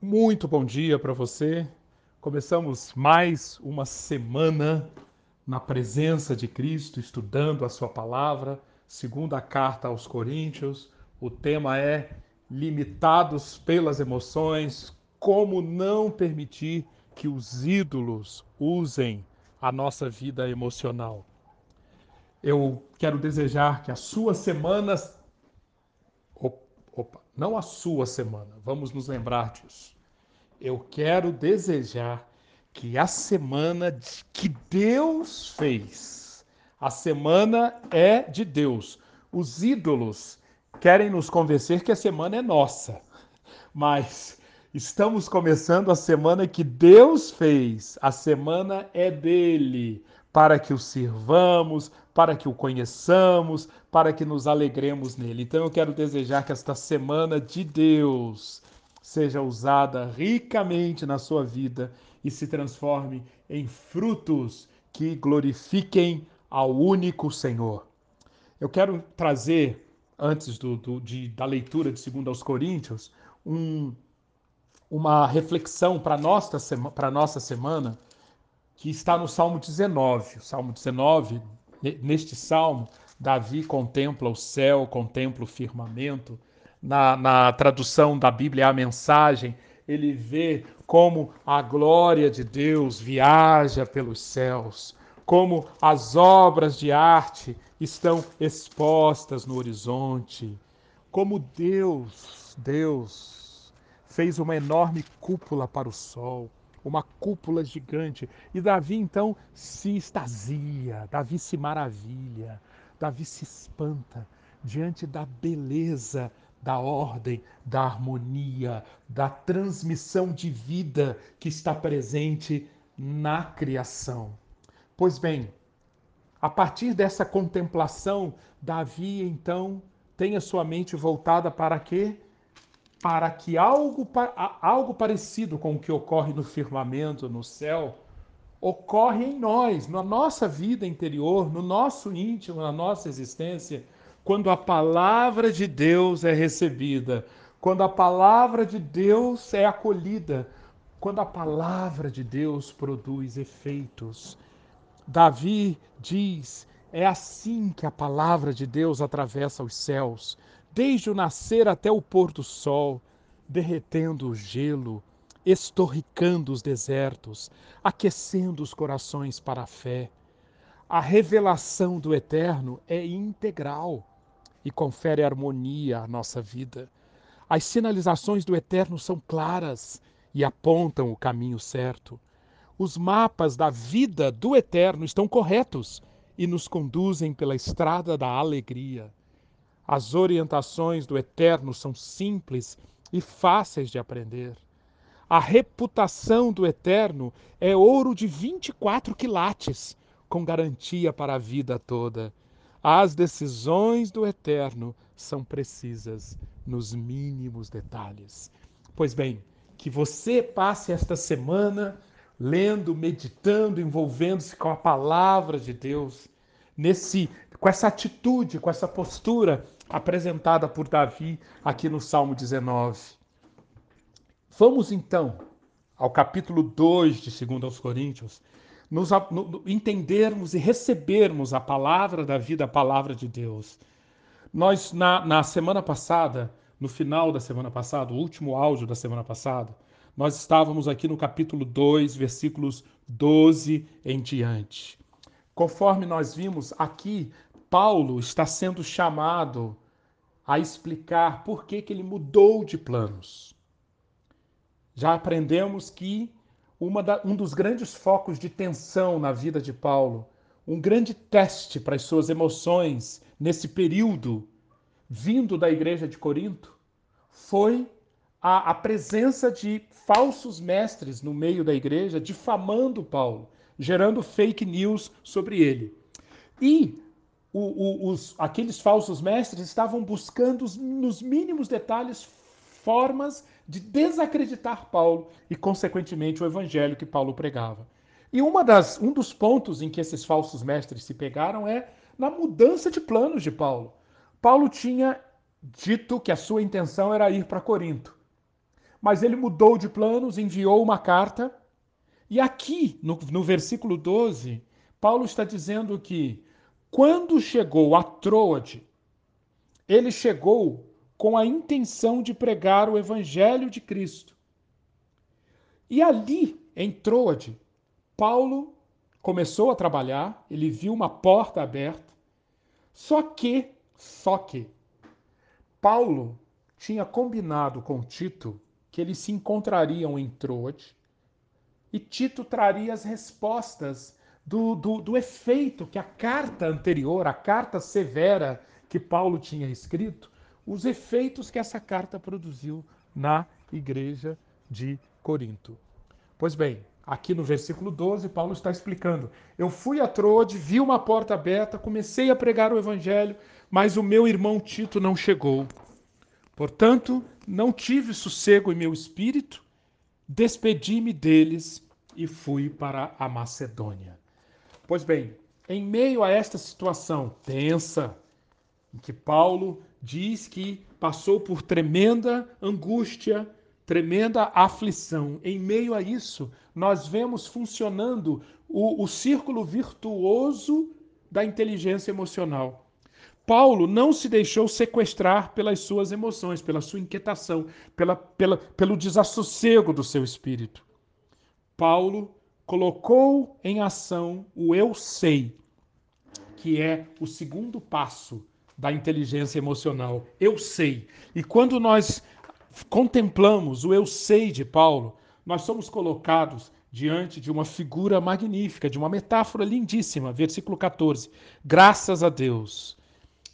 Muito 0.00 0.46
bom 0.46 0.62
dia 0.62 0.98
para 0.98 1.14
você. 1.14 1.66
Começamos 2.20 2.92
mais 2.94 3.58
uma 3.60 3.86
semana 3.86 4.90
na 5.46 5.58
presença 5.58 6.36
de 6.36 6.46
Cristo, 6.46 7.00
estudando 7.00 7.64
a 7.64 7.70
Sua 7.70 7.88
palavra, 7.88 8.60
segundo 8.86 9.34
a 9.34 9.40
carta 9.40 9.88
aos 9.88 10.06
Coríntios. 10.06 10.90
O 11.18 11.30
tema 11.30 11.78
é 11.78 12.10
Limitados 12.50 13.56
pelas 13.56 13.98
emoções, 13.98 14.94
como 15.18 15.62
não 15.62 16.10
permitir 16.10 16.86
que 17.14 17.26
os 17.26 17.66
ídolos 17.66 18.44
usem 18.60 19.24
a 19.60 19.72
nossa 19.72 20.10
vida 20.10 20.46
emocional. 20.46 21.24
Eu 22.42 22.82
quero 22.98 23.16
desejar 23.16 23.82
que 23.82 23.90
a 23.90 23.96
sua 23.96 24.34
semana. 24.34 24.94
Não 27.36 27.56
a 27.56 27.62
sua 27.62 28.06
semana, 28.06 28.56
vamos 28.64 28.92
nos 28.92 29.08
lembrar 29.08 29.52
disso. 29.52 29.94
Eu 30.58 30.78
quero 30.78 31.30
desejar 31.30 32.26
que 32.72 32.96
a 32.96 33.06
semana 33.06 33.98
que 34.32 34.48
Deus 34.70 35.50
fez, 35.50 36.46
a 36.80 36.88
semana 36.88 37.74
é 37.90 38.22
de 38.22 38.42
Deus. 38.42 38.98
Os 39.30 39.62
ídolos 39.62 40.38
querem 40.80 41.10
nos 41.10 41.28
convencer 41.28 41.82
que 41.84 41.92
a 41.92 41.96
semana 41.96 42.36
é 42.36 42.42
nossa, 42.42 43.00
mas 43.72 44.40
estamos 44.72 45.28
começando 45.28 45.90
a 45.90 45.94
semana 45.94 46.46
que 46.46 46.64
Deus 46.64 47.30
fez, 47.30 47.98
a 48.00 48.10
semana 48.10 48.88
é 48.94 49.10
dele, 49.10 50.02
para 50.32 50.58
que 50.58 50.72
o 50.72 50.78
sirvamos, 50.78 51.92
para 52.16 52.34
que 52.34 52.48
o 52.48 52.54
conheçamos, 52.54 53.68
para 53.90 54.10
que 54.10 54.24
nos 54.24 54.46
alegremos 54.46 55.18
nele. 55.18 55.42
Então 55.42 55.62
eu 55.62 55.70
quero 55.70 55.92
desejar 55.92 56.46
que 56.46 56.50
esta 56.50 56.74
semana 56.74 57.38
de 57.38 57.62
Deus 57.62 58.62
seja 59.02 59.42
usada 59.42 60.06
ricamente 60.06 61.04
na 61.04 61.18
sua 61.18 61.44
vida 61.44 61.92
e 62.24 62.30
se 62.30 62.46
transforme 62.46 63.22
em 63.50 63.68
frutos 63.68 64.66
que 64.94 65.14
glorifiquem 65.14 66.26
ao 66.48 66.74
único 66.74 67.30
Senhor. 67.30 67.86
Eu 68.58 68.70
quero 68.70 69.04
trazer, 69.14 69.86
antes 70.18 70.56
do, 70.56 70.74
do 70.74 70.98
de, 71.02 71.28
da 71.28 71.44
leitura 71.44 71.92
de 71.92 72.10
2 72.10 72.26
aos 72.28 72.42
Coríntios, 72.42 73.12
um, 73.44 73.92
uma 74.90 75.26
reflexão 75.26 76.00
para 76.00 76.14
a 76.14 76.18
nossa, 76.18 76.56
nossa 77.12 77.40
semana, 77.40 77.98
que 78.74 78.88
está 78.88 79.18
no 79.18 79.28
Salmo 79.28 79.58
19. 79.58 80.38
O 80.38 80.40
Salmo 80.40 80.72
19, 80.72 81.42
neste 81.82 82.34
salmo, 82.34 82.88
Davi 83.18 83.64
contempla 83.64 84.28
o 84.28 84.36
céu, 84.36 84.86
contempla 84.86 85.44
o 85.44 85.46
firmamento, 85.46 86.38
na, 86.82 87.16
na 87.16 87.52
tradução 87.52 88.18
da 88.18 88.30
Bíblia, 88.30 88.68
a 88.68 88.72
mensagem, 88.72 89.56
ele 89.88 90.12
vê 90.12 90.64
como 90.86 91.32
a 91.44 91.62
glória 91.62 92.30
de 92.30 92.44
Deus 92.44 93.00
viaja 93.00 93.86
pelos 93.86 94.20
céus, 94.20 94.94
como 95.24 95.66
as 95.80 96.14
obras 96.14 96.78
de 96.78 96.92
arte 96.92 97.56
estão 97.80 98.24
expostas 98.38 99.46
no 99.46 99.56
horizonte, 99.56 100.56
como 101.10 101.38
Deus, 101.38 102.54
Deus, 102.58 103.72
fez 104.06 104.38
uma 104.38 104.56
enorme 104.56 105.04
cúpula 105.20 105.66
para 105.66 105.88
o 105.88 105.92
sol, 105.92 106.50
uma 106.88 107.02
cúpula 107.02 107.64
gigante. 107.64 108.28
E 108.54 108.60
Davi 108.60 108.96
então 108.96 109.36
se 109.52 109.96
extasia, 109.96 111.08
Davi 111.10 111.38
se 111.38 111.56
maravilha, 111.56 112.60
Davi 112.98 113.24
se 113.24 113.44
espanta 113.44 114.26
diante 114.62 115.06
da 115.06 115.26
beleza 115.26 116.30
da 116.62 116.80
ordem, 116.80 117.42
da 117.64 117.82
harmonia, 117.82 118.82
da 119.08 119.28
transmissão 119.28 120.32
de 120.32 120.50
vida 120.50 121.16
que 121.38 121.48
está 121.48 121.72
presente 121.72 122.68
na 122.98 123.44
criação. 123.44 124.36
Pois 124.96 125.18
bem, 125.18 125.52
a 126.40 126.48
partir 126.48 126.92
dessa 126.92 127.24
contemplação, 127.24 128.34
Davi 128.60 129.22
então 129.22 129.80
tem 130.16 130.34
a 130.34 130.40
sua 130.40 130.64
mente 130.64 130.96
voltada 130.96 131.50
para 131.50 131.78
quê? 131.78 132.18
Para 133.02 133.30
que 133.30 133.58
algo, 133.58 134.08
algo 134.60 134.94
parecido 134.94 135.58
com 135.58 135.74
o 135.74 135.78
que 135.78 135.92
ocorre 135.92 136.32
no 136.32 136.42
firmamento, 136.42 137.28
no 137.28 137.44
céu, 137.44 137.98
ocorre 138.60 139.24
em 139.24 139.38
nós, 139.38 139.86
na 139.86 140.02
nossa 140.02 140.48
vida 140.48 140.86
interior, 140.86 141.52
no 141.52 141.62
nosso 141.62 142.12
íntimo, 142.12 142.60
na 142.60 142.72
nossa 142.72 143.08
existência 143.08 143.84
quando 144.26 144.50
a 144.50 144.56
palavra 144.56 145.52
de 145.52 145.68
Deus 145.68 146.24
é 146.24 146.32
recebida, 146.32 147.24
quando 147.60 147.84
a 147.84 147.88
palavra 147.88 148.66
de 148.66 148.76
Deus 148.76 149.54
é 149.54 149.64
acolhida, 149.64 150.48
quando 150.98 151.20
a 151.20 151.24
palavra 151.24 152.10
de 152.10 152.24
Deus 152.24 152.72
produz 152.72 153.36
efeitos. 153.36 154.36
Davi 155.06 155.78
diz: 156.00 156.66
é 156.92 157.06
assim 157.06 157.70
que 157.70 157.86
a 157.86 157.90
palavra 157.92 158.52
de 158.52 158.66
Deus 158.66 159.00
atravessa 159.00 159.62
os 159.62 159.76
céus, 159.76 160.36
desde 160.76 161.08
o 161.08 161.14
nascer 161.14 161.66
até 161.66 161.90
o 161.90 162.02
pôr 162.02 162.30
do 162.30 162.42
sol, 162.42 163.00
derretendo 163.48 164.28
o 164.28 164.34
gelo, 164.34 165.02
estorricando 165.42 166.52
os 166.52 166.60
desertos, 166.60 167.50
aquecendo 167.82 168.62
os 168.62 168.74
corações 168.74 169.40
para 169.40 169.62
a 169.62 169.66
fé. 169.66 170.10
A 170.86 171.00
revelação 171.00 171.98
do 171.98 172.14
eterno 172.14 172.78
é 172.86 173.02
integral 173.06 174.06
e 174.62 174.70
confere 174.70 175.24
harmonia 175.24 176.00
à 176.00 176.06
nossa 176.06 176.42
vida. 176.42 176.90
As 177.48 177.64
sinalizações 177.64 178.44
do 178.44 178.54
eterno 178.54 178.98
são 178.98 179.22
claras 179.26 180.02
e 180.34 180.44
apontam 180.44 181.10
o 181.10 181.16
caminho 181.16 181.58
certo. 181.58 182.20
Os 182.76 182.98
mapas 182.98 183.56
da 183.56 183.70
vida 183.70 184.30
do 184.30 184.54
eterno 184.54 185.06
estão 185.06 185.26
corretos 185.26 186.02
e 186.36 186.46
nos 186.46 186.68
conduzem 186.68 187.32
pela 187.32 187.54
estrada 187.54 188.18
da 188.18 188.28
alegria. 188.28 189.10
As 189.86 190.14
orientações 190.14 191.06
do 191.06 191.16
eterno 191.16 191.72
são 191.72 191.94
simples 191.94 192.78
e 193.12 193.20
fáceis 193.20 193.90
de 193.90 193.98
aprender. 193.98 194.56
A 195.28 195.38
reputação 195.38 196.52
do 196.52 196.66
eterno 196.66 197.32
é 197.60 197.74
ouro 197.76 198.14
de 198.14 198.26
24 198.26 199.14
quilates, 199.14 199.96
com 200.28 200.44
garantia 200.44 201.12
para 201.12 201.34
a 201.34 201.38
vida 201.38 201.78
toda. 201.78 202.32
As 202.88 203.16
decisões 203.16 204.12
do 204.12 204.24
Eterno 204.24 204.94
são 205.16 205.42
precisas 205.42 206.38
nos 206.64 206.94
mínimos 206.94 207.68
detalhes. 207.68 208.50
Pois 208.94 209.12
bem, 209.12 209.42
que 209.76 209.90
você 209.90 210.40
passe 210.40 210.92
esta 210.92 211.16
semana 211.16 212.00
lendo, 212.38 212.94
meditando, 212.94 213.80
envolvendo-se 213.80 214.54
com 214.54 214.70
a 214.70 214.76
palavra 214.76 215.58
de 215.58 215.72
Deus, 215.72 216.28
nesse 216.76 217.28
com 217.58 217.68
essa 217.68 217.88
atitude, 217.88 218.60
com 218.60 218.70
essa 218.70 218.86
postura 218.86 219.66
apresentada 219.88 220.68
por 220.68 220.88
Davi 220.88 221.38
aqui 221.64 221.88
no 221.88 222.00
Salmo 222.00 222.34
19. 222.34 222.98
Vamos 224.58 224.90
então 224.90 225.38
ao 225.96 226.10
capítulo 226.10 226.62
2 226.62 227.16
de 227.16 227.46
2 227.46 227.64
aos 227.64 227.78
Coríntios, 227.78 228.42
nos, 228.90 229.10
no, 229.30 229.62
entendermos 229.66 230.54
e 230.54 230.58
recebermos 230.58 231.52
a 231.52 231.60
palavra 231.60 232.24
da 232.24 232.38
vida, 232.38 232.64
a 232.64 232.68
palavra 232.68 233.14
de 233.14 233.26
Deus. 233.26 233.78
Nós, 234.52 234.92
na, 234.92 235.24
na 235.24 235.42
semana 235.42 235.82
passada, 235.82 236.52
no 236.78 236.88
final 236.88 237.32
da 237.32 237.40
semana 237.40 237.70
passada, 237.70 238.12
o 238.12 238.16
último 238.16 238.56
áudio 238.56 238.86
da 238.86 238.94
semana 238.94 239.24
passada, 239.24 239.74
nós 240.16 240.36
estávamos 240.36 240.88
aqui 240.88 241.06
no 241.08 241.16
capítulo 241.16 241.64
2, 241.64 242.16
versículos 242.16 242.84
12 243.06 243.86
em 244.04 244.20
diante. 244.20 244.98
Conforme 245.54 246.04
nós 246.06 246.34
vimos 246.34 246.72
aqui, 246.78 247.30
Paulo 247.78 248.18
está 248.18 248.46
sendo 248.46 248.82
chamado 248.82 249.76
a 250.46 250.58
explicar 250.58 251.44
por 251.44 251.66
que, 251.66 251.82
que 251.82 251.92
ele 251.92 252.02
mudou 252.02 252.64
de 252.64 252.78
planos. 252.78 253.54
Já 254.94 255.12
aprendemos 255.12 255.90
que 255.90 256.32
da, 257.04 257.20
um 257.22 257.36
dos 257.36 257.52
grandes 257.52 257.92
focos 257.92 258.38
de 258.38 258.48
tensão 258.48 259.18
na 259.18 259.30
vida 259.30 259.60
de 259.60 259.74
Paulo, 259.74 260.26
um 260.66 260.80
grande 260.80 261.12
teste 261.12 261.78
para 261.78 261.96
as 261.96 262.02
suas 262.02 262.30
emoções 262.30 263.20
nesse 263.38 263.68
período 263.68 264.48
vindo 265.06 265.58
da 265.58 265.70
igreja 265.70 266.08
de 266.08 266.16
Corinto, 266.16 266.74
foi 267.28 267.86
a, 268.40 268.70
a 268.70 268.74
presença 268.74 269.52
de 269.52 269.82
falsos 270.06 270.58
mestres 270.60 271.20
no 271.20 271.34
meio 271.34 271.62
da 271.62 271.74
igreja, 271.74 272.18
difamando 272.18 273.04
Paulo, 273.04 273.50
gerando 273.78 274.22
fake 274.22 274.64
news 274.64 275.12
sobre 275.22 275.60
ele. 275.60 275.94
E 276.58 277.02
o, 277.58 278.08
o, 278.08 278.10
os, 278.10 278.34
aqueles 278.36 278.78
falsos 278.78 279.22
mestres 279.22 279.62
estavam 279.62 280.04
buscando 280.04 280.66
nos 280.78 281.22
mínimos 281.22 281.68
detalhes 281.68 282.28
formas 282.84 283.46
de 283.66 283.80
desacreditar 283.80 284.90
Paulo 284.90 285.28
e, 285.48 285.56
consequentemente, 285.56 286.42
o 286.42 286.46
evangelho 286.46 286.96
que 286.96 287.06
Paulo 287.06 287.32
pregava. 287.32 287.88
E 288.30 288.42
uma 288.42 288.62
das, 288.62 289.00
um 289.00 289.10
dos 289.10 289.32
pontos 289.32 289.80
em 289.80 289.88
que 289.88 290.02
esses 290.02 290.22
falsos 290.22 290.62
mestres 290.62 291.04
se 291.04 291.14
pegaram 291.14 291.66
é 291.66 291.88
na 292.18 292.28
mudança 292.28 292.90
de 292.90 293.00
planos 293.00 293.42
de 293.42 293.50
Paulo. 293.50 293.94
Paulo 294.38 294.68
tinha 294.68 295.18
dito 295.62 296.20
que 296.20 296.30
a 296.30 296.36
sua 296.36 296.60
intenção 296.60 297.14
era 297.14 297.30
ir 297.30 297.46
para 297.46 297.58
Corinto. 297.58 298.14
mas 299.00 299.22
ele 299.22 299.34
mudou 299.34 299.78
de 299.78 299.88
planos, 299.88 300.36
enviou 300.36 300.82
uma 300.82 300.98
carta. 300.98 301.50
E 302.28 302.38
aqui, 302.38 303.00
no, 303.02 303.18
no 303.32 303.42
versículo 303.42 303.96
12, 303.96 304.62
Paulo 305.00 305.24
está 305.24 305.42
dizendo 305.42 305.98
que 305.98 306.44
quando 306.96 307.38
chegou 307.42 307.94
a 307.94 308.02
Troade, 308.02 308.82
ele 309.86 310.10
chegou 310.10 310.90
com 311.18 311.36
a 311.36 311.44
intenção 311.44 312.22
de 312.22 312.32
pregar 312.32 312.88
o 312.88 312.96
evangelho 312.96 313.68
de 313.68 313.82
Cristo. 313.82 314.34
E 315.90 316.00
ali, 316.00 316.58
em 316.74 316.90
Troade, 316.90 317.60
Paulo 318.16 318.74
começou 319.20 319.70
a 319.70 319.76
trabalhar, 319.76 320.46
ele 320.50 320.70
viu 320.70 320.94
uma 320.94 321.10
porta 321.10 321.60
aberta. 321.60 322.14
Só 322.94 323.20
que, 323.22 323.74
só 323.98 324.38
que 324.38 324.66
Paulo 325.82 326.40
tinha 326.78 327.04
combinado 327.04 327.82
com 327.82 328.00
Tito 328.00 328.58
que 328.90 329.02
eles 329.02 329.18
se 329.18 329.32
encontrariam 329.32 330.18
em 330.18 330.30
Troade 330.30 330.96
e 331.92 331.98
Tito 331.98 332.42
traria 332.42 332.94
as 332.94 333.04
respostas 333.04 334.16
do, 334.46 334.76
do, 334.76 335.00
do 335.00 335.16
efeito 335.16 335.86
que 335.86 335.98
a 335.98 336.04
carta 336.04 336.68
anterior, 336.68 337.26
a 337.26 337.34
carta 337.34 337.80
severa 337.80 338.62
que 338.88 339.00
Paulo 339.00 339.38
tinha 339.40 339.68
escrito, 339.68 340.30
os 340.64 340.84
efeitos 340.84 341.50
que 341.50 341.58
essa 341.58 341.80
carta 341.80 342.20
produziu 342.20 342.84
na 343.14 343.44
igreja 343.72 344.38
de 344.70 344.98
Corinto. 345.22 345.76
Pois 346.38 346.54
bem, 346.54 346.84
aqui 347.04 347.34
no 347.34 347.42
versículo 347.42 347.90
12, 347.90 348.28
Paulo 348.28 348.52
está 348.52 348.70
explicando: 348.70 349.30
Eu 349.58 349.68
fui 349.68 350.00
a 350.00 350.06
Troade, 350.06 350.56
vi 350.56 350.78
uma 350.78 350.98
porta 350.98 351.34
aberta, 351.34 351.78
comecei 351.78 352.30
a 352.30 352.36
pregar 352.36 352.72
o 352.72 352.78
evangelho, 352.78 353.34
mas 353.68 353.96
o 353.96 354.02
meu 354.02 354.28
irmão 354.28 354.60
Tito 354.60 355.00
não 355.00 355.16
chegou. 355.16 355.66
Portanto, 356.54 357.24
não 357.46 357.72
tive 357.72 358.14
sossego 358.14 358.72
em 358.72 358.76
meu 358.76 358.92
espírito, 358.92 359.64
despedi-me 360.28 361.12
deles 361.12 361.84
e 362.16 362.26
fui 362.26 362.70
para 362.70 363.14
a 363.18 363.28
Macedônia. 363.28 364.16
Pois 364.86 365.02
bem, 365.02 365.34
em 365.68 365.84
meio 365.84 366.22
a 366.22 366.30
esta 366.30 366.56
situação 366.56 367.34
tensa, 367.42 368.16
em 368.94 368.98
que 368.98 369.12
Paulo 369.12 369.82
diz 370.00 370.46
que 370.46 370.80
passou 371.00 371.40
por 371.40 371.60
tremenda 371.60 372.48
angústia, 372.62 373.48
tremenda 373.84 374.50
aflição, 374.54 375.40
em 375.42 375.58
meio 375.58 375.92
a 375.92 376.00
isso, 376.00 376.50
nós 376.74 377.08
vemos 377.08 377.46
funcionando 377.46 378.42
o, 378.68 379.02
o 379.02 379.08
círculo 379.08 379.64
virtuoso 379.64 380.90
da 381.30 381.44
inteligência 381.44 382.12
emocional. 382.12 382.86
Paulo 383.44 383.86
não 383.86 384.12
se 384.12 384.28
deixou 384.28 384.68
sequestrar 384.68 385.52
pelas 385.52 385.80
suas 385.80 386.10
emoções, 386.12 386.62
pela 386.62 386.80
sua 386.80 386.98
inquietação, 386.98 387.66
pela, 387.94 388.16
pela, 388.16 388.56
pelo 388.56 388.96
desassossego 388.96 389.92
do 389.92 390.02
seu 390.02 390.22
espírito. 390.24 390.84
Paulo 391.76 392.35
colocou 392.66 393.58
em 393.62 393.80
ação 393.80 394.44
o 394.54 394.74
eu 394.74 394.92
sei, 394.92 395.56
que 396.56 396.82
é 396.82 397.06
o 397.20 397.26
segundo 397.26 397.80
passo 397.80 398.44
da 398.76 398.92
inteligência 398.92 399.58
emocional. 399.58 400.26
Eu 400.38 400.58
sei. 400.58 401.06
E 401.34 401.42
quando 401.42 401.78
nós 401.78 402.22
contemplamos 402.90 403.84
o 403.84 403.94
eu 403.94 404.04
sei 404.04 404.50
de 404.50 404.64
Paulo, 404.64 405.16
nós 405.46 405.62
somos 405.62 405.88
colocados 405.88 406.72
diante 406.90 407.40
de 407.40 407.50
uma 407.50 407.64
figura 407.64 408.20
magnífica, 408.20 408.90
de 408.90 408.98
uma 408.98 409.08
metáfora 409.08 409.64
lindíssima. 409.64 410.32
Versículo 410.32 410.76
14. 410.76 411.30
Graças 411.64 412.22
a 412.22 412.28
Deus 412.28 412.96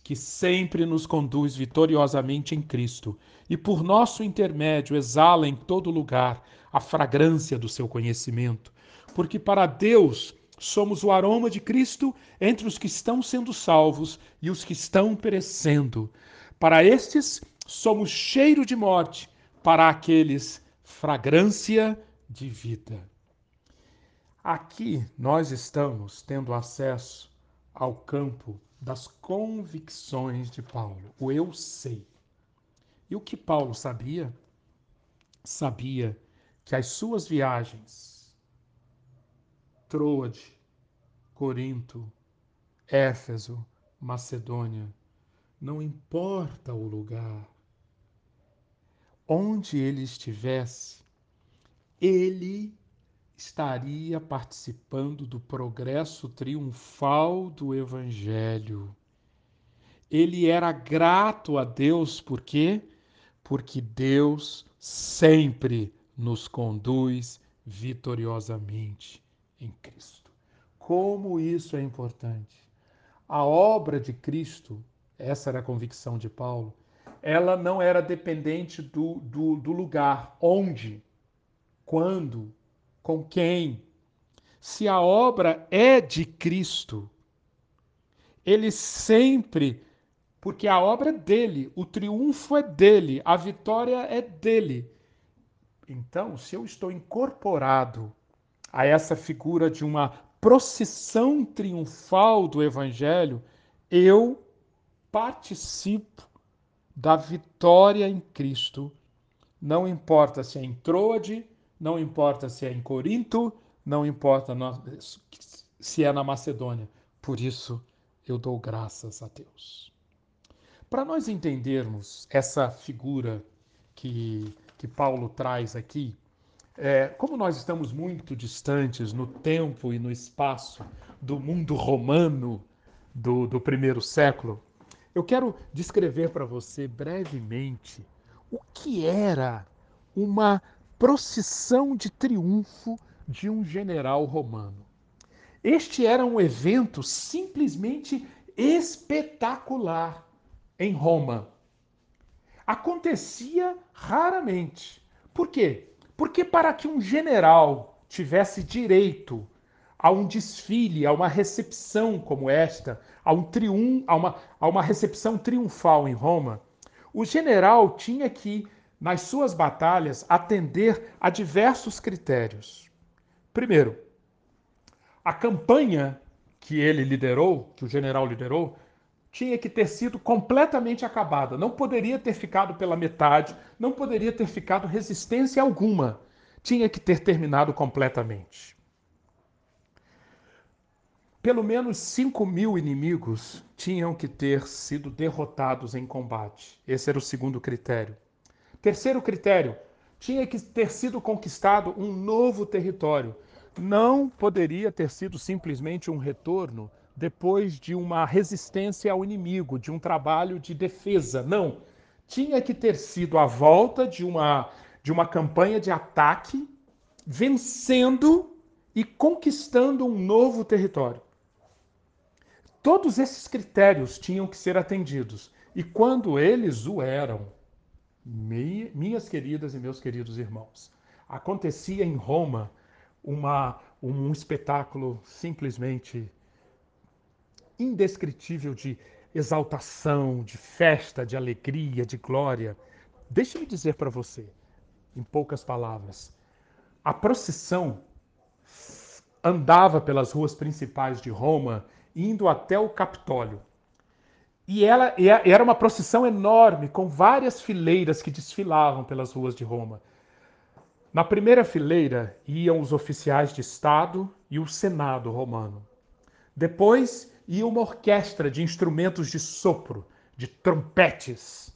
que 0.03 0.17
sempre 0.17 0.85
nos 0.85 1.07
conduz 1.07 1.55
vitoriosamente 1.55 2.55
em 2.55 2.63
Cristo 2.63 3.17
e 3.49 3.57
por 3.57 3.85
nosso 3.85 4.25
intermédio 4.25 4.97
exala 4.97 5.47
em 5.47 5.55
todo 5.55 5.91
lugar 5.91 6.43
a 6.73 6.81
fragrância 6.81 7.59
do 7.59 7.69
seu 7.69 7.87
conhecimento. 7.87 8.72
Porque 9.15 9.39
para 9.39 9.67
Deus 9.67 10.35
somos 10.59 11.03
o 11.03 11.11
aroma 11.11 11.51
de 11.51 11.61
Cristo 11.61 12.15
entre 12.41 12.67
os 12.67 12.79
que 12.79 12.87
estão 12.87 13.21
sendo 13.21 13.53
salvos 13.53 14.19
e 14.41 14.51
os 14.51 14.65
que 14.65 14.73
estão 14.73 15.17
perecendo. 15.17 16.11
Para 16.59 16.85
estes 16.85 17.41
somos 17.67 18.11
cheiro 18.11 18.65
de 18.65 18.77
morte, 18.77 19.29
para 19.63 19.89
aqueles 19.89 20.63
fragrância 20.83 21.99
de 22.29 22.49
vida. 22.49 23.01
Aqui 24.43 25.05
nós 25.19 25.51
estamos 25.51 26.23
tendo 26.23 26.53
acesso 26.53 27.31
ao 27.75 27.95
campo 27.95 28.61
das 28.81 29.07
convicções 29.07 30.51
de 30.51 30.61
Paulo, 30.61 31.15
o 31.19 31.31
eu 31.31 31.53
sei. 31.53 32.07
E 33.09 33.15
o 33.15 33.21
que 33.21 33.37
Paulo 33.37 33.75
sabia? 33.75 34.33
Sabia 35.45 36.19
que 36.65 36.75
as 36.75 36.87
suas 36.87 37.27
viagens, 37.27 38.22
Troade, 39.93 40.59
Corinto, 41.35 42.11
Éfeso, 42.89 43.63
Macedônia, 44.01 44.89
não 45.61 45.83
importa 45.83 46.73
o 46.73 46.89
lugar, 46.89 47.47
onde 49.29 49.77
ele 49.77 50.03
estivesse, 50.03 51.05
ele 52.01 52.75
estaria 53.37 54.19
participando 54.19 55.27
do 55.27 55.39
progresso 55.39 56.27
triunfal 56.27 57.51
do 57.51 57.75
Evangelho. 57.75 58.97
Ele 60.11 60.47
era 60.47 60.73
grato 60.73 61.59
a 61.59 61.67
Deus, 61.67 62.19
por 62.19 62.41
quê? 62.41 62.81
Porque 63.45 63.83
Deus 63.83 64.65
sempre 64.79 65.95
nos 66.17 66.49
conduz 66.49 67.39
vitoriosamente 67.67 69.23
em 69.65 69.75
Cristo. 69.83 70.31
Como 70.79 71.39
isso 71.39 71.77
é 71.77 71.83
importante. 71.83 72.69
A 73.29 73.45
obra 73.45 74.01
de 74.01 74.13
Cristo, 74.13 74.83
essa 75.19 75.51
era 75.51 75.61
a 75.61 75.63
convicção 75.63 76.19
de 76.19 76.29
Paulo, 76.29 76.75
ela 77.23 77.57
não 77.57 77.81
era 77.81 78.03
dependente 78.03 78.83
do, 78.83 79.15
do, 79.21 79.57
do 79.57 79.73
lugar, 79.73 80.37
onde, 80.41 81.03
quando, 81.87 82.53
com 83.03 83.23
quem. 83.23 83.83
Se 84.61 84.89
a 84.89 85.01
obra 85.01 85.67
é 85.71 86.01
de 86.01 86.25
Cristo, 86.25 87.09
ele 88.45 88.73
sempre, 88.73 89.85
porque 90.41 90.67
a 90.67 90.81
obra 90.81 91.11
é 91.11 91.13
dele, 91.13 91.73
o 91.77 91.87
triunfo 91.87 92.57
é 92.57 92.63
dele, 92.63 93.23
a 93.25 93.37
vitória 93.37 93.99
é 94.03 94.21
dele. 94.21 94.91
Então, 95.89 96.37
se 96.37 96.57
eu 96.57 96.65
estou 96.65 96.91
incorporado 96.91 98.13
a 98.73 98.87
essa 98.87 99.15
figura 99.15 99.71
de 99.71 99.85
uma 99.85 100.09
procissão 100.41 101.45
triunfal 101.45 102.49
do 102.49 102.63
Evangelho, 102.63 103.43
eu 103.91 104.43
participo 105.11 106.27
da 106.97 107.15
vitória 107.15 108.09
em 108.09 108.21
Cristo. 108.21 108.91
Não 109.61 109.87
importa 109.87 110.43
se 110.43 110.59
é 110.59 110.65
em 110.65 110.75
Troade, 110.75 111.47
não 111.79 111.99
importa 111.99 112.49
se 112.49 112.67
é 112.67 112.73
em 112.73 112.83
Corinto, 112.83 113.53
não 113.85 114.07
importa 114.07 114.57
se 115.79 116.03
é 116.03 116.13
na 116.13 116.25
Macedônia. 116.25 116.89
Por 117.21 117.39
isso 117.39 117.81
eu 118.27 118.39
dou 118.39 118.59
graças 118.59 119.23
a 119.23 119.29
Deus. 119.29 119.93
Para 120.89 121.05
nós 121.05 121.29
entendermos 121.29 122.27
essa 122.31 122.71
figura 122.71 123.45
que, 123.95 124.55
que 124.77 124.89
Paulo 124.89 125.29
traz 125.29 125.77
aqui, 125.77 126.17
é, 126.77 127.09
como 127.09 127.37
nós 127.37 127.57
estamos 127.57 127.93
muito 127.93 128.35
distantes 128.35 129.13
no 129.13 129.27
tempo 129.27 129.93
e 129.93 129.99
no 129.99 130.11
espaço 130.11 130.85
do 131.21 131.39
mundo 131.39 131.75
romano 131.75 132.63
do, 133.15 133.47
do 133.47 133.61
primeiro 133.61 134.01
século, 134.01 134.63
eu 135.15 135.23
quero 135.23 135.55
descrever 135.73 136.31
para 136.31 136.45
você 136.45 136.89
brevemente 136.89 138.07
o 138.51 138.59
que 138.73 139.07
era 139.07 139.67
uma 140.17 140.63
procissão 140.99 141.95
de 141.95 142.11
triunfo 142.11 142.99
de 143.29 143.51
um 143.51 143.65
general 143.65 144.25
romano. 144.25 144.87
Este 145.63 146.07
era 146.07 146.25
um 146.25 146.41
evento 146.41 147.03
simplesmente 147.03 148.27
espetacular 148.57 150.27
em 150.79 150.93
Roma. 150.93 151.49
Acontecia 152.67 153.77
raramente. 153.93 155.03
Por 155.33 155.49
quê? 155.49 155.92
Porque 156.17 156.45
para 156.45 156.73
que 156.73 156.87
um 156.87 157.01
general 157.01 157.99
tivesse 158.09 158.63
direito 158.63 159.47
a 159.99 160.11
um 160.11 160.27
desfile, 160.27 161.07
a 161.07 161.13
uma 161.13 161.29
recepção 161.29 162.19
como 162.19 162.51
esta, 162.51 163.01
a, 163.25 163.33
um 163.33 163.43
triun, 163.43 164.03
a, 164.07 164.17
uma, 164.17 164.37
a 164.59 164.69
uma 164.69 164.83
recepção 164.83 165.39
triunfal 165.39 166.09
em 166.09 166.13
Roma, 166.13 166.61
o 167.15 167.25
general 167.25 167.97
tinha 167.97 168.29
que 168.29 168.69
nas 169.03 169.23
suas 169.23 169.53
batalhas, 169.53 170.25
atender 170.29 171.09
a 171.21 171.29
diversos 171.29 171.99
critérios. 171.99 172.89
Primeiro, 173.53 173.99
a 175.25 175.33
campanha 175.33 176.21
que 176.61 176.79
ele 176.79 177.03
liderou, 177.03 177.73
que 177.75 177.85
o 177.85 177.89
general 177.89 178.25
liderou, 178.25 178.79
tinha 179.33 179.57
que 179.57 179.71
ter 179.71 179.89
sido 179.89 180.19
completamente 180.19 181.07
acabada. 181.07 181.57
Não 181.57 181.71
poderia 181.71 182.19
ter 182.19 182.35
ficado 182.35 182.75
pela 182.75 182.95
metade, 182.95 183.57
não 183.79 183.91
poderia 183.91 184.31
ter 184.31 184.47
ficado 184.47 184.87
resistência 184.87 185.63
alguma. 185.63 186.21
Tinha 186.63 186.87
que 186.89 187.01
ter 187.01 187.21
terminado 187.21 187.73
completamente. 187.73 188.77
Pelo 191.43 191.65
menos 191.65 191.97
5 191.97 192.45
mil 192.47 192.79
inimigos 192.79 193.65
tinham 193.75 194.15
que 194.15 194.29
ter 194.29 194.69
sido 194.69 195.11
derrotados 195.11 195.95
em 195.95 196.07
combate. 196.07 196.79
Esse 196.87 197.09
era 197.09 197.19
o 197.19 197.23
segundo 197.23 197.61
critério. 197.61 198.17
Terceiro 198.83 199.21
critério: 199.21 199.75
tinha 200.21 200.47
que 200.47 200.61
ter 200.61 200.91
sido 200.93 201.21
conquistado 201.21 201.95
um 201.97 202.13
novo 202.13 202.67
território. 202.67 203.35
Não 203.77 204.29
poderia 204.29 204.93
ter 204.93 205.09
sido 205.11 205.39
simplesmente 205.39 206.11
um 206.11 206.19
retorno 206.19 206.91
depois 207.23 207.79
de 207.79 207.95
uma 207.95 208.27
resistência 208.27 209.13
ao 209.13 209.25
inimigo, 209.25 209.79
de 209.79 209.93
um 209.93 209.99
trabalho 209.99 210.59
de 210.59 210.75
defesa. 210.75 211.41
Não. 211.41 211.77
Tinha 212.27 212.61
que 212.61 212.75
ter 212.75 212.97
sido 212.97 213.39
a 213.39 213.47
volta 213.47 214.09
de 214.09 214.25
uma, 214.25 214.69
de 215.05 215.13
uma 215.13 215.25
campanha 215.25 215.79
de 215.79 215.89
ataque, 215.89 216.69
vencendo 217.25 218.57
e 218.93 219.05
conquistando 219.05 220.05
um 220.05 220.19
novo 220.19 220.65
território. 220.65 221.23
Todos 222.83 223.21
esses 223.21 223.47
critérios 223.47 224.19
tinham 224.19 224.49
que 224.49 224.57
ser 224.57 224.77
atendidos. 224.77 225.49
E 225.77 225.85
quando 225.85 226.41
eles 226.41 226.89
o 226.89 227.01
eram, 227.01 227.47
minhas 228.25 229.29
queridas 229.29 229.77
e 229.77 229.79
meus 229.79 230.01
queridos 230.01 230.39
irmãos, 230.39 230.91
acontecia 231.29 232.05
em 232.05 232.17
Roma 232.17 232.69
uma, 233.23 233.81
um 234.03 234.33
espetáculo 234.33 235.21
simplesmente 235.23 236.29
indescritível 237.79 238.75
de 238.75 238.99
exaltação, 239.35 240.43
de 240.43 240.59
festa, 240.59 241.25
de 241.25 241.37
alegria, 241.37 242.05
de 242.05 242.17
glória. 242.17 242.77
Deixe-me 243.31 243.67
dizer 243.67 243.95
para 243.95 244.11
você, 244.11 244.47
em 245.17 245.23
poucas 245.23 245.65
palavras, 245.65 246.35
a 247.05 247.13
procissão 247.13 248.01
andava 249.43 250.01
pelas 250.01 250.33
ruas 250.33 250.55
principais 250.55 251.21
de 251.21 251.31
Roma, 251.31 251.85
indo 252.15 252.47
até 252.47 252.79
o 252.79 252.89
Capitólio. 252.89 253.61
E 254.69 254.85
ela 254.85 255.15
era 255.45 255.65
uma 255.65 255.75
procissão 255.75 256.27
enorme, 256.27 256.89
com 256.89 257.09
várias 257.09 257.61
fileiras 257.61 258.23
que 258.23 258.31
desfilavam 258.31 259.03
pelas 259.03 259.33
ruas 259.33 259.55
de 259.55 259.65
Roma. 259.65 260.01
Na 261.13 261.25
primeira 261.25 261.65
fileira 261.65 262.39
iam 262.47 262.81
os 262.81 262.93
oficiais 262.93 263.53
de 263.53 263.61
Estado 263.61 264.33
e 264.51 264.59
o 264.59 264.67
Senado 264.67 265.31
romano. 265.31 265.85
Depois 266.55 267.32
ia 267.47 267.67
uma 267.67 267.81
orquestra 267.81 268.51
de 268.51 268.63
instrumentos 268.63 269.29
de 269.29 269.39
sopro, 269.39 270.07
de 270.37 270.47
trompetes. 270.47 271.75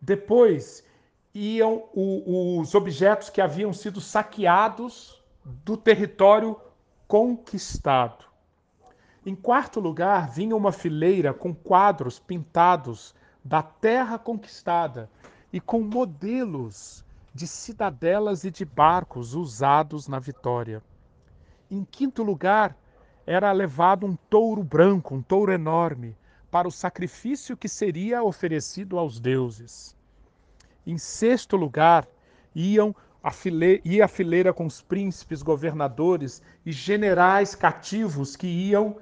Depois 0.00 0.84
iam 1.34 1.88
o, 1.92 2.60
os 2.60 2.74
objetos 2.74 3.28
que 3.28 3.40
haviam 3.40 3.72
sido 3.72 4.00
saqueados 4.00 5.22
do 5.44 5.76
território 5.76 6.58
conquistado. 7.06 8.24
Em 9.24 9.34
quarto 9.34 9.80
lugar, 9.80 10.30
vinha 10.30 10.56
uma 10.56 10.72
fileira 10.72 11.34
com 11.34 11.54
quadros 11.54 12.18
pintados 12.18 13.14
da 13.44 13.62
terra 13.62 14.18
conquistada 14.18 15.10
e 15.52 15.60
com 15.60 15.80
modelos 15.80 17.04
de 17.34 17.46
cidadelas 17.46 18.44
e 18.44 18.50
de 18.50 18.64
barcos 18.64 19.34
usados 19.34 20.08
na 20.08 20.18
vitória. 20.18 20.82
Em 21.70 21.84
quinto 21.84 22.22
lugar, 22.22 22.76
era 23.26 23.50
levado 23.50 24.06
um 24.06 24.14
touro 24.30 24.62
branco, 24.62 25.14
um 25.14 25.20
touro 25.20 25.52
enorme, 25.52 26.16
para 26.50 26.68
o 26.68 26.70
sacrifício 26.70 27.56
que 27.56 27.68
seria 27.68 28.22
oferecido 28.22 28.98
aos 28.98 29.18
deuses. 29.18 29.96
Em 30.86 30.96
sexto 30.96 31.56
lugar, 31.56 32.06
iam 32.54 32.94
a 33.22 33.32
fileira, 33.32 33.82
ia 33.84 34.04
a 34.04 34.08
fileira 34.08 34.52
com 34.52 34.64
os 34.64 34.80
príncipes, 34.80 35.42
governadores 35.42 36.40
e 36.64 36.70
generais 36.70 37.56
cativos 37.56 38.36
que 38.36 38.46
iam 38.46 38.96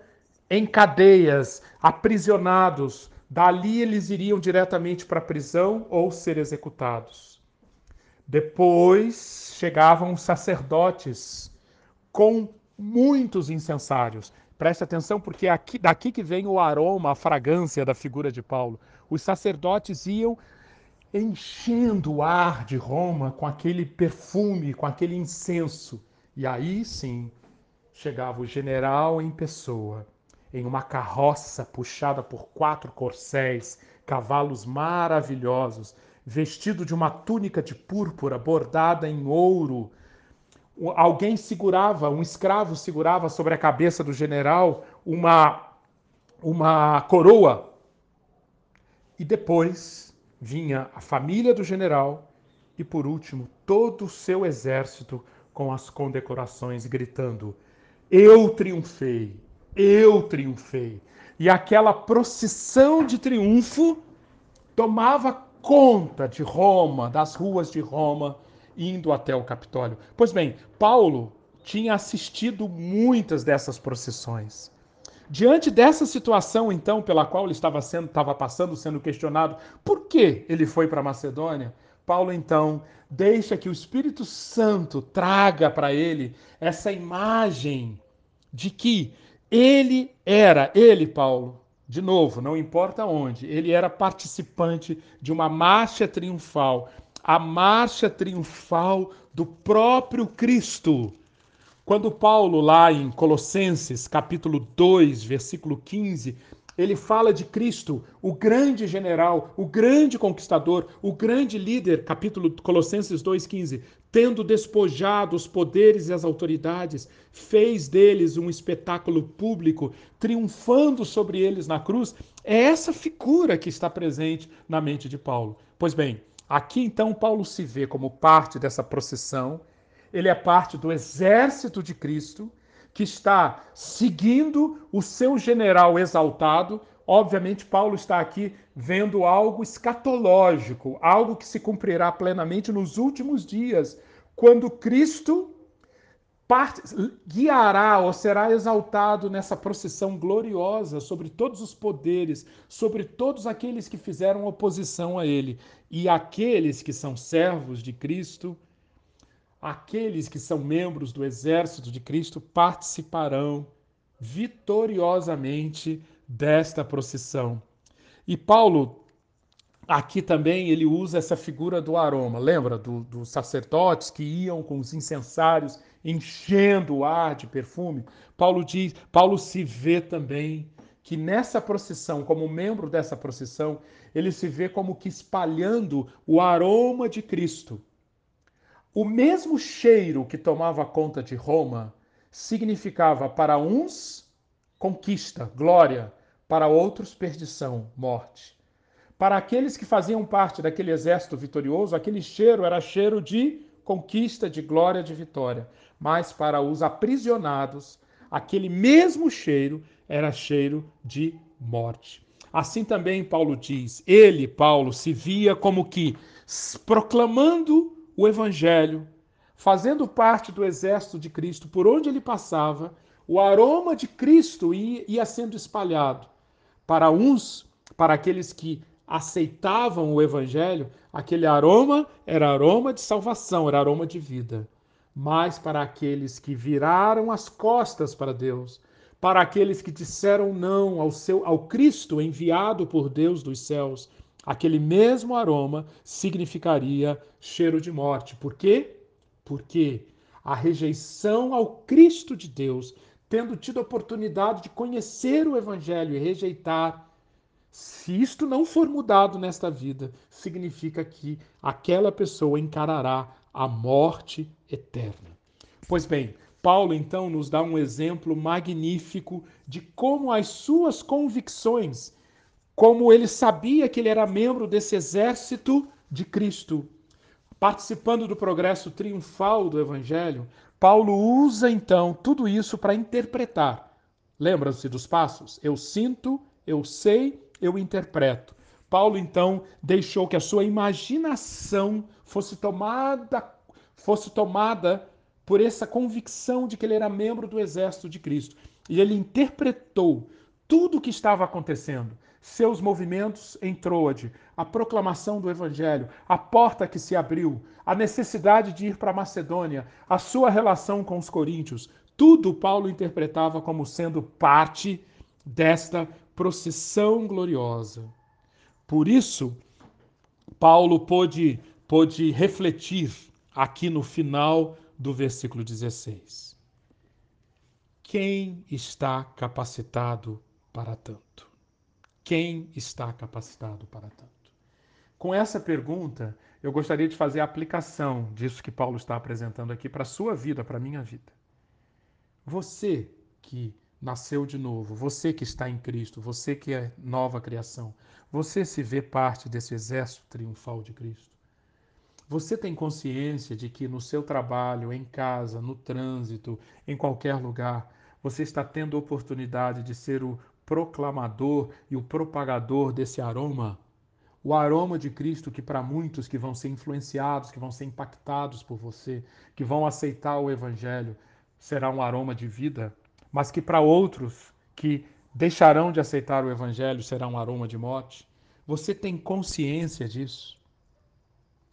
em 0.49 0.66
cadeias, 0.66 1.62
aprisionados. 1.83 3.11
Dali 3.28 3.83
eles 3.83 4.09
iriam 4.09 4.40
diretamente 4.40 5.04
para 5.04 5.19
a 5.19 5.23
prisão 5.23 5.87
ou 5.90 6.11
ser 6.11 6.38
executados. 6.38 7.43
Depois 8.26 9.54
chegavam 9.59 10.14
os 10.14 10.23
sacerdotes 10.23 11.52
com 12.11 12.49
muitos 12.78 13.50
incensários. 13.50 14.33
Preste 14.57 14.85
atenção, 14.85 15.21
porque 15.21 15.49
aqui, 15.49 15.78
daqui 15.78 16.12
que 16.12 16.23
vem 16.23 16.47
o 16.47 16.59
aroma, 16.59 17.12
a 17.12 17.14
fragrância 17.14 17.85
da 17.85 17.95
figura 17.95 18.31
de 18.31 18.43
Paulo. 18.43 18.78
Os 19.11 19.23
sacerdotes 19.23 20.07
iam 20.07 20.38
enchendo 21.12 22.14
o 22.14 22.23
ar 22.23 22.64
de 22.64 22.76
Roma 22.76 23.33
com 23.33 23.47
aquele 23.47 23.85
perfume, 23.85 24.75
com 24.75 24.87
aquele 24.87 25.14
incenso. 25.14 26.02
E 26.37 26.47
aí 26.47 26.85
sim 26.85 27.31
chegava 27.93 28.40
o 28.40 28.47
general 28.47 29.23
em 29.23 29.31
pessoa, 29.31 30.07
em 30.52 30.64
uma 30.64 30.83
carroça 30.83 31.64
puxada 31.64 32.23
por 32.23 32.49
quatro 32.49 32.90
corcéis, 32.90 33.78
cavalos 34.04 34.64
maravilhosos, 34.64 35.95
vestido 36.26 36.85
de 36.85 36.95
uma 36.95 37.11
túnica 37.11 37.62
de 37.62 37.75
púrpura 37.75 38.38
bordada 38.38 39.09
em 39.09 39.26
ouro 39.26 39.93
alguém 40.97 41.37
segurava, 41.37 42.11
um 42.11 42.21
escravo 42.21 42.75
segurava 42.75 43.28
sobre 43.28 43.54
a 43.54 43.59
cabeça 43.59 44.02
do 44.02 44.12
general 44.12 44.85
uma, 45.04 45.69
uma 46.43 47.00
coroa. 47.02 47.73
E 49.19 49.25
depois 49.25 50.14
vinha 50.40 50.90
a 50.95 51.00
família 51.00 51.54
do 51.54 51.62
general 51.62 52.31
e, 52.76 52.83
por 52.83 53.07
último, 53.07 53.49
todo 53.64 54.07
o 54.07 54.09
seu 54.09 54.45
exército 54.45 55.25
com 55.52 55.73
as 55.73 55.88
condecorações, 55.88 56.85
gritando: 56.87 57.54
Eu 58.11 58.50
triunfei, 58.50 59.37
eu 59.76 60.25
triunfei. 60.25 61.00
E 61.38 61.49
aquela 61.49 61.93
procissão 61.93 63.04
de 63.04 63.19
triunfo 63.19 63.99
tomava 64.75 65.33
conta 65.62 66.28
de 66.28 66.43
Roma, 66.43 67.09
das 67.09 67.35
ruas 67.35 67.71
de 67.71 67.81
Roma, 67.81 68.37
indo 68.76 69.12
até 69.12 69.35
o 69.35 69.45
Capitólio. 69.45 69.99
Pois 70.16 70.33
bem, 70.33 70.57
Paulo 70.78 71.33
tinha 71.64 71.95
assistido 71.95 72.69
muitas 72.69 73.43
dessas 73.43 73.78
procissões. 73.78 74.71
Diante 75.28 75.71
dessa 75.71 76.04
situação, 76.04 76.71
então, 76.71 77.00
pela 77.00 77.25
qual 77.25 77.45
ele 77.45 77.52
estava, 77.52 77.81
sendo, 77.81 78.07
estava 78.07 78.35
passando, 78.35 78.76
sendo 78.76 79.00
questionado, 79.00 79.57
por 79.83 80.07
que 80.07 80.45
ele 80.49 80.66
foi 80.66 80.87
para 80.87 81.02
Macedônia? 81.02 81.75
Paulo, 82.04 82.31
então, 82.31 82.83
deixa 83.09 83.57
que 83.57 83.69
o 83.69 83.73
Espírito 83.73 84.25
Santo 84.25 85.00
traga 85.00 85.71
para 85.71 85.95
ele 85.95 86.35
essa 86.61 86.93
imagem 86.93 87.99
de 88.52 88.69
que 88.69 89.14
ele 89.50 90.11
era, 90.26 90.71
ele, 90.75 91.07
Paulo, 91.07 91.61
de 91.88 92.02
novo, 92.02 92.40
não 92.40 92.57
importa 92.57 93.07
onde, 93.07 93.47
ele 93.47 93.71
era 93.71 93.88
participante 93.88 95.02
de 95.21 95.33
uma 95.33 95.49
marcha 95.49 96.09
triunfal 96.09 96.90
a 97.26 97.38
marcha 97.38 98.11
triunfal 98.11 99.11
do 99.33 99.47
próprio 99.47 100.26
Cristo. 100.26 101.11
Quando 101.83 102.11
Paulo, 102.11 102.61
lá 102.61 102.93
em 102.93 103.11
Colossenses, 103.11 104.07
capítulo 104.07 104.69
2, 104.76 105.25
versículo 105.25 105.81
15, 105.83 106.37
ele 106.76 106.95
fala 106.95 107.33
de 107.33 107.45
Cristo, 107.45 108.04
o 108.21 108.35
grande 108.35 108.87
general, 108.87 109.54
o 109.57 109.64
grande 109.64 110.19
conquistador, 110.19 110.87
o 111.00 111.12
grande 111.12 111.57
líder, 111.57 112.04
capítulo 112.04 112.50
Colossenses 112.62 113.23
2:15, 113.23 113.81
tendo 114.12 114.45
despojado 114.45 115.35
os 115.35 115.47
poderes 115.47 116.09
e 116.09 116.12
as 116.12 116.26
autoridades, 116.26 117.09
fez 117.33 117.88
deles 117.88 118.37
um 118.37 118.50
espetáculo 118.50 119.23
público, 119.23 119.93
triunfando 120.19 121.07
sobre 121.07 121.40
eles 121.40 121.66
na 121.66 121.81
cruz. 121.81 122.14
É 122.45 122.64
essa 122.64 122.93
figura 122.93 123.57
que 123.57 123.71
está 123.71 123.88
presente 123.88 124.50
na 124.69 124.81
mente 124.81 125.09
de 125.09 125.16
Paulo. 125.16 125.57
Pois 125.78 125.95
bem, 125.95 126.21
Aqui 126.49 126.85
então 126.85 127.15
Paulo 127.15 127.45
se 127.45 127.65
vê 127.65 127.87
como 127.87 128.11
parte 128.11 128.59
dessa 128.59 128.83
procissão, 128.83 129.61
ele 130.13 130.29
é 130.29 130.35
parte 130.35 130.77
do 130.77 130.93
exército 130.93 131.83
de 131.83 131.95
Cristo 131.95 132.51
que 132.93 133.03
está 133.03 133.65
seguindo 133.75 134.87
o 134.93 135.03
seu 135.03 135.37
general 135.37 135.99
exaltado. 135.99 136.81
Obviamente, 137.07 137.67
Paulo 137.67 137.97
está 137.97 138.21
aqui 138.21 138.55
vendo 138.75 139.25
algo 139.25 139.63
escatológico, 139.63 140.99
algo 141.03 141.35
que 141.35 141.47
se 141.47 141.59
cumprirá 141.59 142.13
plenamente 142.13 142.71
nos 142.71 142.97
últimos 142.97 143.45
dias, 143.45 143.99
quando 144.37 144.71
Cristo 144.71 145.53
parte, 146.47 146.83
guiará 147.27 147.99
ou 147.99 148.13
será 148.13 148.51
exaltado 148.51 149.31
nessa 149.31 149.57
procissão 149.57 150.17
gloriosa 150.17 151.01
sobre 151.01 151.29
todos 151.29 151.61
os 151.61 151.75
poderes, 151.75 152.47
sobre 152.69 153.05
todos 153.05 153.47
aqueles 153.47 153.89
que 153.89 153.97
fizeram 153.97 154.47
oposição 154.47 155.19
a 155.19 155.27
ele. 155.27 155.59
E 155.91 156.09
aqueles 156.09 156.83
que 156.83 156.93
são 156.93 157.17
servos 157.17 157.83
de 157.83 157.93
Cristo, 157.93 158.57
aqueles 159.61 160.29
que 160.29 160.39
são 160.39 160.59
membros 160.59 161.13
do 161.13 161.25
exército 161.25 161.91
de 161.91 162.01
Cristo, 162.01 162.41
participarão 162.41 163.67
vitoriosamente 164.21 166.03
desta 166.29 166.85
procissão. 166.85 167.63
E 168.27 168.37
Paulo 168.37 169.03
Aqui 169.87 170.23
também 170.23 170.71
ele 170.71 170.87
usa 170.87 171.19
essa 171.19 171.37
figura 171.37 171.81
do 171.81 171.97
aroma. 171.97 172.38
Lembra 172.38 172.79
dos 172.79 173.05
do 173.05 173.25
sacerdotes 173.25 174.11
que 174.11 174.23
iam 174.23 174.62
com 174.62 174.79
os 174.79 174.95
incensários 174.95 175.79
enchendo 176.05 176.97
o 176.97 177.05
ar 177.05 177.35
de 177.35 177.47
perfume? 177.47 178.05
Paulo 178.37 178.64
diz, 178.64 178.95
Paulo 179.12 179.38
se 179.38 179.62
vê 179.62 180.00
também 180.00 180.71
que 181.03 181.19
nessa 181.19 181.61
procissão, 181.61 182.25
como 182.25 182.49
membro 182.49 182.88
dessa 182.88 183.14
procissão, 183.14 183.81
ele 184.14 184.33
se 184.33 184.49
vê 184.49 184.71
como 184.71 184.95
que 184.95 185.09
espalhando 185.09 186.09
o 186.26 186.41
aroma 186.41 187.09
de 187.09 187.21
Cristo. 187.21 187.81
O 188.95 189.05
mesmo 189.05 189.59
cheiro 189.59 190.25
que 190.25 190.38
tomava 190.38 190.87
conta 190.87 191.23
de 191.23 191.35
Roma 191.35 191.93
significava 192.31 193.29
para 193.29 193.59
uns 193.59 194.33
conquista, 194.79 195.50
glória, 195.55 196.12
para 196.49 196.69
outros 196.69 197.14
perdição, 197.14 197.91
morte. 197.97 198.57
Para 199.16 199.37
aqueles 199.37 199.76
que 199.76 199.85
faziam 199.85 200.25
parte 200.25 200.61
daquele 200.61 200.90
exército 200.90 201.37
vitorioso, 201.37 201.94
aquele 201.94 202.21
cheiro 202.21 202.64
era 202.64 202.80
cheiro 202.80 203.21
de 203.21 203.64
conquista, 203.85 204.50
de 204.50 204.61
glória, 204.61 205.02
de 205.02 205.14
vitória. 205.14 205.68
Mas 206.00 206.33
para 206.33 206.61
os 206.61 206.83
aprisionados, 206.83 207.99
aquele 208.30 208.68
mesmo 208.68 209.30
cheiro 209.30 209.83
era 210.09 210.33
cheiro 210.33 210.85
de 211.04 211.38
morte. 211.61 212.26
Assim 212.52 212.85
também 212.85 213.23
Paulo 213.25 213.56
diz: 213.56 214.02
ele, 214.06 214.49
Paulo, 214.49 214.92
se 214.92 215.12
via 215.12 215.54
como 215.54 215.85
que 215.85 216.16
proclamando 216.85 217.97
o 218.16 218.28
evangelho, 218.28 219.09
fazendo 219.54 220.06
parte 220.06 220.52
do 220.52 220.64
exército 220.64 221.18
de 221.18 221.30
Cristo, 221.30 221.68
por 221.68 221.87
onde 221.87 222.09
ele 222.09 222.21
passava, 222.21 222.94
o 223.26 223.40
aroma 223.40 223.97
de 223.97 224.06
Cristo 224.06 224.75
ia, 224.75 225.25
sendo 225.25 225.56
espalhado. 225.56 226.28
Para 226.87 227.11
uns, 227.11 227.66
para 227.97 228.14
aqueles 228.14 228.52
que 228.52 228.83
aceitavam 229.06 230.14
o 230.14 230.23
evangelho, 230.23 230.90
aquele 231.12 231.46
aroma 231.46 232.06
era 232.26 232.50
aroma 232.50 232.92
de 232.92 233.00
salvação, 233.00 233.68
era 233.68 233.78
aroma 233.78 234.06
de 234.06 234.18
vida. 234.18 234.68
Mas 235.14 235.58
para 235.58 235.82
aqueles 235.82 236.38
que 236.38 236.54
viraram 236.54 237.30
as 237.30 237.49
costas 237.49 238.14
para 238.14 238.32
Deus, 238.32 238.80
para 239.20 239.40
aqueles 239.40 239.80
que 239.80 239.90
disseram 239.90 240.52
não 240.52 241.00
ao 241.00 241.11
seu 241.11 241.46
ao 241.46 241.66
Cristo 241.66 242.20
enviado 242.20 242.87
por 242.87 243.08
Deus 243.08 243.42
dos 243.42 243.61
céus, 243.61 244.11
aquele 244.44 244.78
mesmo 244.78 245.37
aroma 245.37 245.87
significaria 246.02 247.20
cheiro 247.40 247.80
de 247.80 247.92
morte. 247.92 248.34
Por 248.37 248.54
quê? 248.54 248.96
Porque 249.44 250.06
a 250.42 250.54
rejeição 250.54 251.54
ao 251.54 251.66
Cristo 251.87 252.37
de 252.37 252.49
Deus, 252.49 252.94
tendo 253.28 253.56
tido 253.56 253.78
a 253.78 253.82
oportunidade 253.82 254.64
de 254.64 254.68
conhecer 254.68 255.49
o 255.49 255.56
evangelho 255.56 256.14
e 256.14 256.18
rejeitar, 256.18 257.08
se 257.75 258.23
isto 258.23 258.47
não 258.47 258.64
for 258.64 258.88
mudado 258.88 259.37
nesta 259.37 259.69
vida, 259.69 260.12
significa 260.31 261.04
que 261.04 261.40
aquela 261.61 262.12
pessoa 262.12 262.61
encarará 262.61 263.26
a 263.52 263.66
morte 263.66 264.49
eterna. 264.71 265.37
Pois 265.88 266.07
bem, 266.07 266.37
Paulo 266.62 266.95
então 266.95 267.28
nos 267.28 267.50
dá 267.50 267.61
um 267.61 267.76
exemplo 267.76 268.37
magnífico 268.37 269.43
de 269.66 269.81
como 269.81 270.31
as 270.31 270.47
suas 270.47 271.02
convicções, 271.02 272.14
como 272.76 273.12
ele 273.12 273.26
sabia 273.26 273.88
que 273.88 273.99
ele 273.99 274.09
era 274.09 274.25
membro 274.25 274.69
desse 274.69 274.95
exército 274.95 275.88
de 276.09 276.25
Cristo, 276.25 276.88
participando 277.59 278.28
do 278.28 278.37
progresso 278.37 278.88
triunfal 278.88 279.69
do 279.69 279.81
evangelho, 279.81 280.47
Paulo 280.78 281.12
usa 281.12 281.69
então 281.69 282.16
tudo 282.23 282.47
isso 282.47 282.78
para 282.78 282.95
interpretar. 282.95 283.99
Lembram-se 284.38 284.88
dos 284.88 285.09
passos? 285.09 285.59
Eu 285.61 285.76
sinto, 285.76 286.40
eu 286.64 286.85
sei 286.85 287.43
eu 287.64 287.78
interpreto. 287.78 288.54
Paulo 288.88 289.16
então 289.16 289.64
deixou 289.83 290.28
que 290.28 290.37
a 290.37 290.40
sua 290.40 290.64
imaginação 290.64 292.04
fosse 292.25 292.56
tomada 292.56 293.54
fosse 293.97 294.30
tomada 294.30 295.09
por 295.47 295.61
essa 295.61 295.87
convicção 295.87 296.66
de 296.66 296.76
que 296.76 296.84
ele 296.84 296.95
era 296.95 297.08
membro 297.08 297.47
do 297.47 297.60
exército 297.60 298.08
de 298.08 298.19
Cristo. 298.19 298.56
E 298.89 299.00
ele 299.00 299.15
interpretou 299.15 300.28
tudo 300.69 300.99
o 300.99 301.00
que 301.00 301.10
estava 301.10 301.45
acontecendo, 301.45 302.17
seus 302.41 302.80
movimentos 302.80 303.56
em 303.62 303.75
Troade, 303.75 304.32
a 304.56 304.65
proclamação 304.65 305.41
do 305.41 305.50
evangelho, 305.50 306.08
a 306.28 306.36
porta 306.36 306.86
que 306.86 306.99
se 306.99 307.17
abriu, 307.17 307.62
a 307.84 307.95
necessidade 307.95 308.73
de 308.73 308.89
ir 308.89 308.97
para 308.97 309.12
Macedônia, 309.12 309.86
a 310.08 310.19
sua 310.19 310.50
relação 310.50 311.02
com 311.02 311.19
os 311.19 311.30
coríntios, 311.30 311.89
tudo 312.17 312.54
Paulo 312.54 312.89
interpretava 312.89 313.60
como 313.60 313.84
sendo 313.84 314.23
parte 314.23 315.04
desta 315.45 316.08
procissão 316.34 317.26
gloriosa. 317.26 318.12
Por 318.86 319.08
isso, 319.08 319.56
Paulo 320.58 321.00
pôde, 321.00 321.60
pôde 321.86 322.30
refletir 322.30 323.12
aqui 323.54 323.88
no 323.88 324.02
final 324.02 324.76
do 324.99 325.12
versículo 325.12 325.64
16. 325.64 326.56
Quem 328.02 328.64
está 328.70 329.25
capacitado 329.25 330.42
para 330.73 330.94
tanto? 330.94 331.49
Quem 332.23 332.70
está 332.75 333.12
capacitado 333.12 333.86
para 333.86 334.08
tanto? 334.10 334.32
Com 335.18 335.34
essa 335.34 335.58
pergunta, 335.58 336.36
eu 336.62 336.70
gostaria 336.73 337.08
de 337.08 337.16
fazer 337.16 337.40
a 337.40 337.44
aplicação 337.44 338.32
disso 338.34 338.62
que 338.62 338.70
Paulo 338.70 338.97
está 338.97 339.16
apresentando 339.16 339.73
aqui 339.73 339.88
para 339.88 340.02
a 340.02 340.06
sua 340.06 340.34
vida, 340.34 340.64
para 340.64 340.76
a 340.76 340.80
minha 340.80 341.02
vida. 341.02 341.32
Você 342.44 343.10
que 343.40 343.75
nasceu 344.04 344.45
de 344.45 344.58
novo, 344.58 344.95
você 344.95 345.32
que 345.32 345.45
está 345.45 345.69
em 345.69 345.78
Cristo, 345.78 346.21
você 346.21 346.54
que 346.54 346.75
é 346.75 346.93
nova 346.99 347.40
criação, 347.40 347.95
você 348.30 348.62
se 348.62 348.82
vê 348.82 349.00
parte 349.00 349.49
desse 349.49 349.73
exército 349.73 350.26
triunfal 350.28 350.82
de 350.82 350.93
Cristo? 350.93 351.32
Você 352.28 352.54
tem 352.58 352.75
consciência 352.75 353.56
de 353.56 353.71
que 353.71 353.88
no 353.88 354.02
seu 354.02 354.23
trabalho, 354.23 354.93
em 354.93 355.04
casa, 355.04 355.58
no 355.58 355.75
trânsito, 355.75 356.60
em 356.86 356.95
qualquer 356.97 357.36
lugar, 357.36 357.90
você 358.23 358.43
está 358.43 358.62
tendo 358.62 358.99
oportunidade 358.99 359.82
de 359.82 359.95
ser 359.95 360.23
o 360.23 360.38
proclamador 360.67 361.71
e 361.90 361.97
o 361.97 362.02
propagador 362.02 362.93
desse 362.93 363.23
aroma? 363.23 363.78
O 364.43 364.52
aroma 364.52 364.99
de 364.99 365.08
Cristo 365.08 365.50
que 365.50 365.62
para 365.62 365.82
muitos 365.82 366.28
que 366.28 366.36
vão 366.36 366.54
ser 366.54 366.69
influenciados, 366.69 367.50
que 367.50 367.58
vão 367.58 367.73
ser 367.73 367.86
impactados 367.86 368.62
por 368.62 368.76
você, 368.76 369.25
que 369.56 369.64
vão 369.64 369.86
aceitar 369.86 370.38
o 370.38 370.50
evangelho, 370.50 371.17
será 371.58 371.88
um 371.88 372.02
aroma 372.02 372.34
de 372.34 372.47
vida, 372.47 372.95
mas 373.34 373.50
que 373.50 373.60
para 373.60 373.80
outros 373.80 374.52
que 374.76 375.04
deixarão 375.34 375.90
de 375.90 375.99
aceitar 375.99 376.44
o 376.44 376.52
Evangelho 376.52 377.02
será 377.02 377.26
um 377.26 377.36
aroma 377.36 377.66
de 377.66 377.76
morte? 377.76 378.28
Você 378.64 378.94
tem 378.94 379.18
consciência 379.18 380.06
disso? 380.06 380.56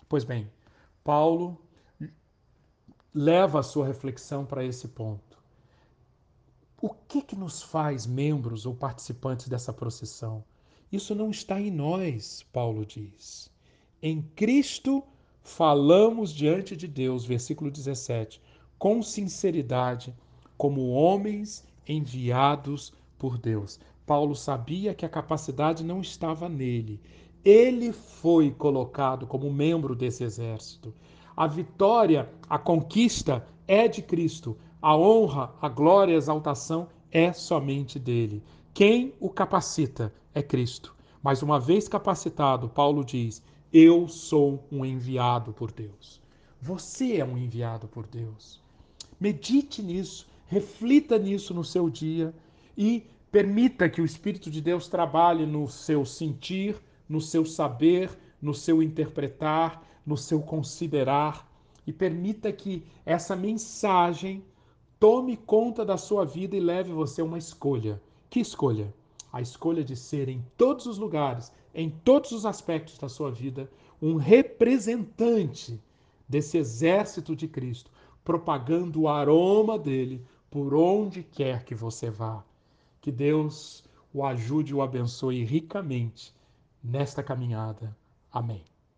Pois 0.10 0.24
bem, 0.24 0.50
Paulo 1.04 1.62
leva 3.14 3.60
a 3.60 3.64
sua 3.64 3.86
reflexão 3.86 4.44
para 4.44 4.66
esse 4.66 4.88
ponto. 4.88 5.38
O 6.82 6.90
que, 6.90 7.22
que 7.22 7.36
nos 7.36 7.62
faz 7.62 8.08
membros 8.08 8.66
ou 8.66 8.74
participantes 8.74 9.48
dessa 9.48 9.72
procissão? 9.72 10.44
Isso 10.92 11.14
não 11.14 11.30
está 11.30 11.62
em 11.62 11.70
nós, 11.70 12.44
Paulo 12.52 12.84
diz. 12.84 13.52
Em 14.02 14.24
Cristo 14.36 15.04
falamos 15.44 16.34
diante 16.34 16.76
de 16.76 16.88
Deus, 16.88 17.24
versículo 17.24 17.70
17, 17.70 18.42
com 18.80 19.04
sinceridade 19.04 20.12
como 20.62 20.92
homens 20.92 21.66
enviados 21.88 22.94
por 23.18 23.40
Deus. 23.40 23.80
Paulo 24.06 24.36
sabia 24.36 24.94
que 24.94 25.04
a 25.04 25.10
capacidade 25.10 25.84
não 25.84 26.02
estava 26.02 26.48
nele. 26.48 27.02
Ele 27.44 27.92
foi 27.92 28.52
colocado 28.52 29.26
como 29.26 29.52
membro 29.52 29.96
desse 29.96 30.24
exército. 30.24 30.94
A 31.36 31.48
vitória, 31.48 32.30
a 32.48 32.60
conquista 32.60 33.44
é 33.68 33.88
de 33.88 34.04
Cristo. 34.04 34.56
A 34.80 34.96
honra, 34.96 35.52
a 35.60 35.68
glória, 35.68 36.14
a 36.14 36.18
exaltação 36.20 36.90
é 37.12 37.34
somente 37.34 37.98
dele. 37.98 38.44
Quem 38.72 39.16
o 39.20 39.32
capacita 39.32 40.14
é 40.32 40.44
Cristo. 40.44 40.96
Mas 41.24 41.42
uma 41.42 41.60
vez 41.60 41.88
capacitado, 41.88 42.70
Paulo 42.70 43.04
diz: 43.04 43.42
Eu 43.74 44.08
sou 44.08 44.64
um 44.72 44.86
enviado 44.86 45.54
por 45.54 45.72
Deus. 45.72 46.22
Você 46.62 47.18
é 47.18 47.26
um 47.26 47.36
enviado 47.36 47.88
por 47.88 48.06
Deus. 48.06 48.62
Medite 49.20 49.82
nisso. 49.82 50.30
Reflita 50.52 51.18
nisso 51.18 51.54
no 51.54 51.64
seu 51.64 51.90
dia 51.90 52.36
e 52.78 53.08
permita 53.32 53.88
que 53.88 54.02
o 54.02 54.06
Espírito 54.06 54.52
de 54.52 54.60
Deus 54.60 54.90
trabalhe 54.90 55.46
no 55.46 55.66
seu 55.70 56.04
sentir, 56.06 56.76
no 57.08 57.22
seu 57.22 57.46
saber, 57.46 58.10
no 58.42 58.54
seu 58.54 58.84
interpretar, 58.84 59.82
no 60.06 60.18
seu 60.18 60.42
considerar 60.42 61.50
e 61.88 61.94
permita 61.94 62.52
que 62.52 62.84
essa 63.06 63.34
mensagem 63.34 64.44
tome 65.00 65.38
conta 65.38 65.86
da 65.86 65.96
sua 65.96 66.26
vida 66.26 66.54
e 66.54 66.60
leve 66.60 66.92
você 66.92 67.22
a 67.22 67.24
uma 67.24 67.38
escolha. 67.38 68.02
Que 68.30 68.42
escolha? 68.42 68.94
A 69.32 69.40
escolha 69.40 69.86
de 69.86 69.96
ser 69.96 70.28
em 70.28 70.46
todos 70.58 70.86
os 70.86 70.98
lugares, 70.98 71.50
em 71.74 71.90
todos 71.90 72.34
os 72.34 72.46
aspectos 72.46 72.98
da 72.98 73.08
sua 73.08 73.32
vida, 73.32 73.72
um 74.02 74.18
representante 74.18 75.80
desse 76.28 76.58
exército 76.58 77.38
de 77.38 77.48
Cristo, 77.48 77.90
propagando 78.22 79.04
o 79.04 79.08
aroma 79.08 79.80
dele 79.80 80.22
por 80.52 80.76
onde 80.76 81.24
quer 81.24 81.64
que 81.64 81.74
você 81.74 82.10
vá. 82.10 82.44
Que 83.00 83.12
Deus 83.12 83.84
o 84.14 84.24
ajude 84.26 84.74
e 84.74 84.76
o 84.76 84.82
abençoe 84.82 85.44
ricamente 85.46 86.36
nesta 86.84 87.24
caminhada. 87.24 87.96
Amém. 88.32 88.71